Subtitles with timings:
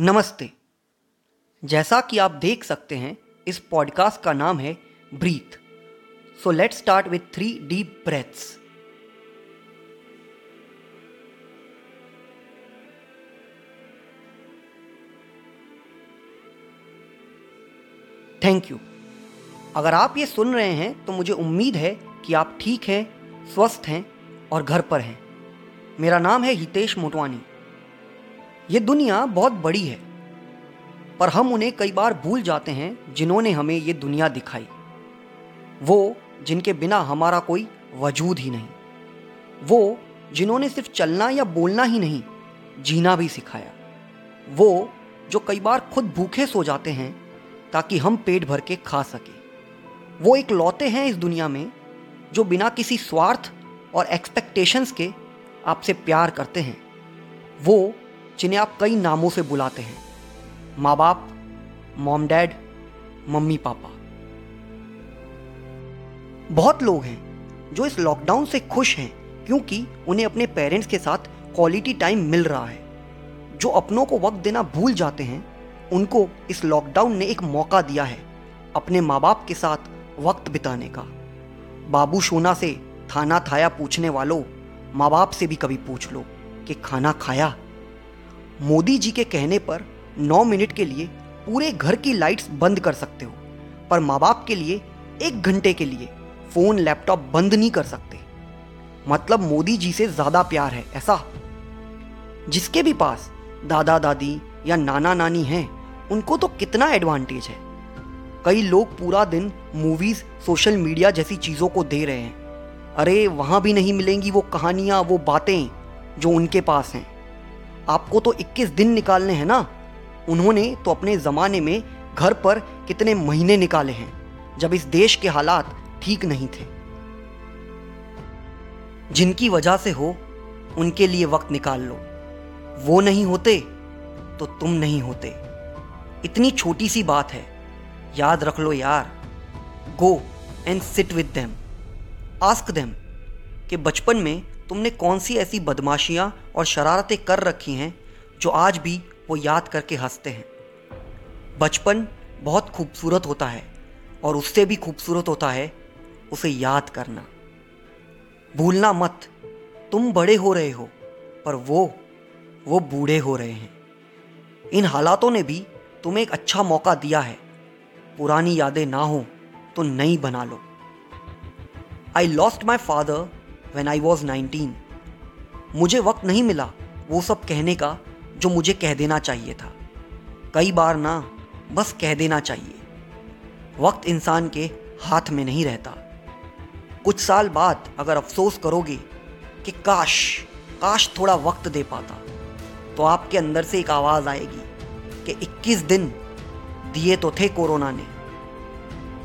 [0.00, 0.50] नमस्ते।
[1.62, 3.16] जैसा कि आप देख सकते हैं,
[3.48, 4.72] इस पॉडकास्ट का नाम है
[5.14, 5.56] breathe.
[6.42, 8.58] So let start with three deep breaths
[18.44, 18.78] thank you
[19.76, 21.96] अगर आप ये सुन रहे हैं तो मुझे उम्मीद है
[22.26, 23.04] कि आप ठीक हैं,
[23.54, 24.04] स्वस्थ हैं
[24.48, 25.18] और घर पर हैं।
[26.00, 27.40] मेरा नाम है हितेश मोटवानी।
[28.70, 29.98] ये दुनिया बहुत बड़ी है,
[31.20, 34.66] पर हम उन्हें कई बार भूल जाते हैं जिन्होंने हमें ये दुनिया दिखाई।
[35.82, 38.68] वो जिनके बिना हमारा कोई वजूद ही नहीं।
[39.62, 39.98] वो
[40.32, 42.22] जिन्होंने सिर्फ़ चलना या बोलना ही नहीं,
[42.80, 43.72] जीना भी सिखाया।
[44.48, 44.90] वो
[45.30, 47.10] जो कई बार खुद भूखे सो जाते हैं,
[47.72, 49.36] ताकि हम पेट भर के खा सके।
[50.24, 51.72] वो एक लौते हैं इस दुनिया में,
[52.32, 53.52] जो बिना किसी स्वार्थ
[53.94, 55.10] और एक्सपेक्टेशंस के
[55.66, 56.76] आपसे प्यार करते हैं।
[57.62, 57.94] वो
[58.38, 59.96] जिन्हें आप कई नामों से बुलाते हैं।
[60.78, 61.28] माँ बाप
[61.98, 62.54] मॉम डैड
[63.28, 63.90] मम्मी पापा
[66.54, 69.10] बहुत लोग हैं जो इस लॉकडाउन से खुश हैं
[69.46, 71.18] क्योंकि उन्हें अपने पेरेंट्स के साथ
[71.54, 72.78] क्वालिटी टाइम मिल रहा है।
[73.58, 75.44] जो अपनों को वक्त देना भूल जाते हैं,
[75.92, 78.18] उनको इस लॉकडाउन ने एक मौका दिया है
[78.76, 79.90] अपने माँ बाप के साथ
[80.20, 81.02] वक्त बिताने का।
[81.90, 82.72] बाबू सोना से
[83.16, 84.42] थाना थाया पूछने वालों
[84.94, 86.24] माँ बाप से भी कभी पूछ लो
[86.66, 87.54] कि खाना खाया?
[88.62, 89.84] मोदी जी के कहने पर
[90.18, 91.06] नौ मिनट के लिए
[91.46, 93.32] पूरे घर की लाइट्स बंद कर सकते हो,
[93.90, 94.80] पर माँ बाप के लिए
[95.22, 96.08] एक घंटे के लिए
[96.54, 98.18] फ़ोन, लैपटॉप बंद नहीं कर सकते।
[99.08, 101.24] मतलब मोदी जी से ज़्यादा प्यार है, ऐसा?
[102.48, 103.30] जिसके भी पास
[103.66, 105.68] दादा, दादी या नाना, नानी हैं,
[106.08, 107.56] उनको तो कितना एडवांटेज है?
[108.44, 112.34] कई लोग पूरा दिन मूवीज़ सोशल मीडिया जैसी चीज़ों को दे रहे हैं।
[112.94, 115.70] अरे, वहाँ भी नहीं मिलेंगी वो कहानियाँ, वो बातें
[116.18, 117.17] जो उनके पास हैं।
[117.88, 119.66] आपको तो 21 दिन निकालने हैं ना?
[120.28, 121.82] उन्होंने तो अपने ज़माने में
[122.14, 126.66] घर पर कितने महीने निकाले हैं, जब इस देश के हालात ठीक नहीं थे।
[129.12, 130.16] जिनकी वजह से हो,
[130.78, 131.98] उनके लिए वक्त निकाल लो।
[132.78, 133.58] वो नहीं होते
[134.38, 135.28] तो तुम नहीं होते।
[136.24, 137.44] इतनी छोटी सी बात है।
[138.18, 139.10] याद रख लो यार।
[139.98, 140.20] Go
[140.66, 141.52] and sit with them
[142.42, 142.92] ask them
[143.70, 147.98] कि बचपन में तुमने कौन सी ऐसी बदमाशियाँ और शरारतें कर रखी हैं,
[148.40, 150.44] जो आज भी वो याद करके हँसते हैं।
[151.58, 152.08] बचपन
[152.40, 153.62] बहुत खूबसूरत होता है,
[154.24, 155.72] और उससे भी खूबसूरत होता है
[156.32, 157.24] उसे याद करना।
[158.56, 159.20] भूलना मत,
[159.92, 160.88] तुम बड़े हो रहे हो,
[161.46, 161.94] पर वो
[162.66, 163.78] वो बूढ़े हो रहे हैं।
[164.72, 165.66] इन हालातों ने भी
[166.02, 167.38] तुम्हें एक अच्छा मौका दिया है।
[168.18, 169.24] पुरानी यादें ना हो
[169.76, 170.60] तो नई बना लो।
[172.16, 173.28] I lost my father
[173.76, 174.76] when I was nineteen
[175.76, 176.70] मुझे वक्त नहीं मिला
[177.10, 177.96] वो सब कहने का
[178.38, 179.72] जो मुझे कह देना चाहिए था।
[180.54, 181.18] कई बार ना,
[181.72, 182.74] बस कह देना चाहिए।
[183.80, 184.70] वक्त इंसान के
[185.02, 185.94] हाथ में नहीं रहता।
[187.04, 188.96] कुछ साल बाद अगर अफसोस करोगे
[189.64, 190.46] कि काश
[190.82, 192.14] काश थोड़ा वक्त दे पाता
[192.96, 194.62] तो आपके अंदर से एक आवाज़ आएगी
[195.26, 196.06] कि 21 दिन
[196.94, 198.06] दिए तो थे कोरोना ने।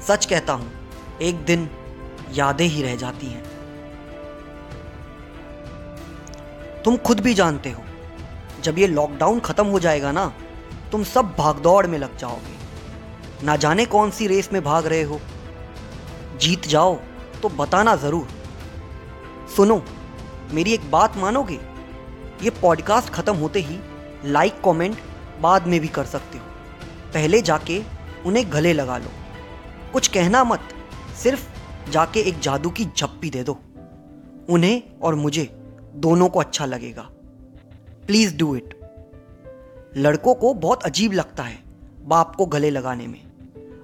[0.08, 0.72] सच कहता हूँ,
[1.22, 1.70] एक दिन
[2.34, 3.53] यादें ही रह जाती हैं।
[6.86, 7.84] तुम खुद भी जानते हो।
[8.64, 10.34] जब ये लॉकडाउन खत्म हो जाएगा ना,
[10.92, 15.20] तुम सब भागदौड़ में लग जाओगे। ना जाने कौन सी रेस में भाग रहे हो।
[16.42, 16.96] जीत जाओ
[17.42, 18.28] तो बताना ज़रूर।
[19.56, 19.84] सुनो,
[20.52, 21.60] मेरी एक बात मानोगे?
[22.44, 23.80] ये पॉडकास्ट खत्म होते ही
[24.26, 24.98] लाइक कमेंट
[25.42, 26.46] बाद में भी कर सकते हो।
[27.14, 27.82] पहले जाके
[28.26, 29.12] उन्हें गले लगा लो।
[29.94, 30.60] कुछ कहना मत,
[31.24, 31.48] सिर्फ़
[31.92, 33.60] जाके एक जादू की झप्पी दे दो।
[34.50, 35.62] उन्हें और मुझे।
[35.96, 37.09] दोनों को अच्छा लगेगा।
[38.08, 38.80] प्लीज़ डू इट
[39.98, 41.64] लड़कों को बहुत अजीब लगता है
[42.06, 43.26] बाप को गले लगाने में।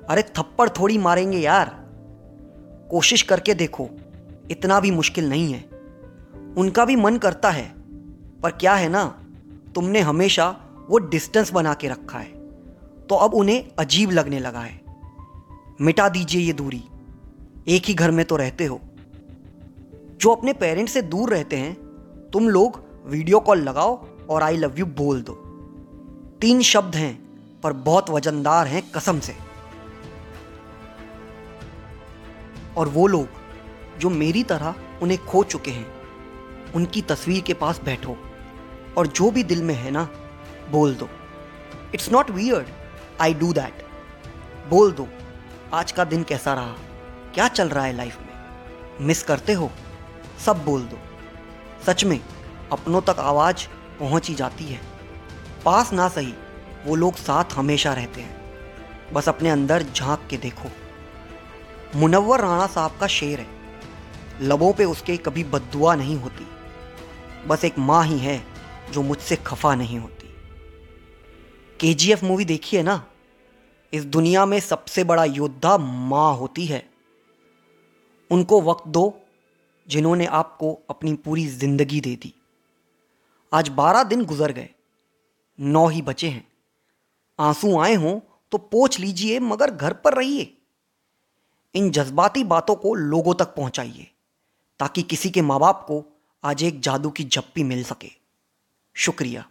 [0.09, 1.89] अरे थप्पड़ थोड़ी मारेंगे यार।
[2.91, 3.89] कोशिश करके देखो,
[4.51, 5.69] इतना भी मुश्किल नहीं है।
[6.57, 7.73] उनका भी मन करता है,
[8.41, 9.25] पर क्या है ना,
[9.75, 12.39] तुमने हमेशा वो डिस्टेंस बना के रखा है।
[13.09, 14.81] तो अब उन्हें अजीब लगने लगा है।
[15.81, 16.83] मिटा दीजिए ये दूरी।
[17.67, 18.81] एक ही घर में तो रहते हो।
[20.21, 21.88] जो अपने पेरेंट्स से दूर रहते हैं
[22.33, 25.33] तुम लोग वीडियो कॉल लगाओ और आई लव यू बोल दो।
[26.41, 27.13] तीन शब्द हैं,
[27.61, 29.35] पर बहुत वजनदार हैं कसम से।
[32.77, 33.27] और वो लोग
[33.99, 35.87] जो मेरी तरह उन्हें खो चुके हैं,
[36.75, 38.17] उनकी तस्वीर के पास बैठो
[38.97, 40.07] और जो भी दिल में है ना,
[40.71, 41.09] बोल दो।
[41.93, 42.67] It's not weird
[43.21, 43.85] I do that
[44.69, 45.07] बोल दो,
[45.73, 46.75] आज का दिन कैसा रहा?
[47.33, 49.05] क्या चल रहा है लाइफ में?
[49.07, 49.71] मिस करते हो?
[50.45, 51.08] सब बोल दो।
[51.85, 52.19] सच में
[52.71, 53.67] अपनों तक आवाज़
[53.99, 54.81] पहुँच ही जाती है।
[55.65, 56.33] पास ना सही,
[56.85, 58.39] वो लोग साथ हमेशा रहते हैं।
[59.13, 60.69] बस अपने अंदर झाँक के देखो।
[61.95, 63.47] मुनव्वर राणा साहब का शेर है।
[64.41, 66.47] लबों पे उसके कभी बदुआ नहीं होती।
[67.47, 68.43] बस एक माँ ही है
[68.91, 70.35] जो मुझसे खफा नहीं होती।
[71.79, 73.05] के जी एफ़ मूवी देखी है ना?
[73.93, 76.89] इस दुनिया में सबसे बड़ा योद्धा माँ होती है।
[78.31, 79.21] उनको वक्त दो
[79.89, 82.33] जिन्होंने आपको अपनी पूरी ज़िंदगी दे दी।
[83.51, 84.69] आज बारह दिन गुजर गए,
[85.59, 86.47] नौ ही बचे हैं।
[87.39, 88.19] आँसू आए हों
[88.51, 90.55] तो पोछ लीजिए, मगर घर पर रहिए।
[91.75, 94.07] इन जज्बाती बातों को लोगों तक पहुंचाइए,
[94.79, 96.03] ताकि किसी के माँ बाप को
[96.43, 98.11] आज एक जादू की झप्पी मिल सके।
[98.95, 99.45] शुक्रिया।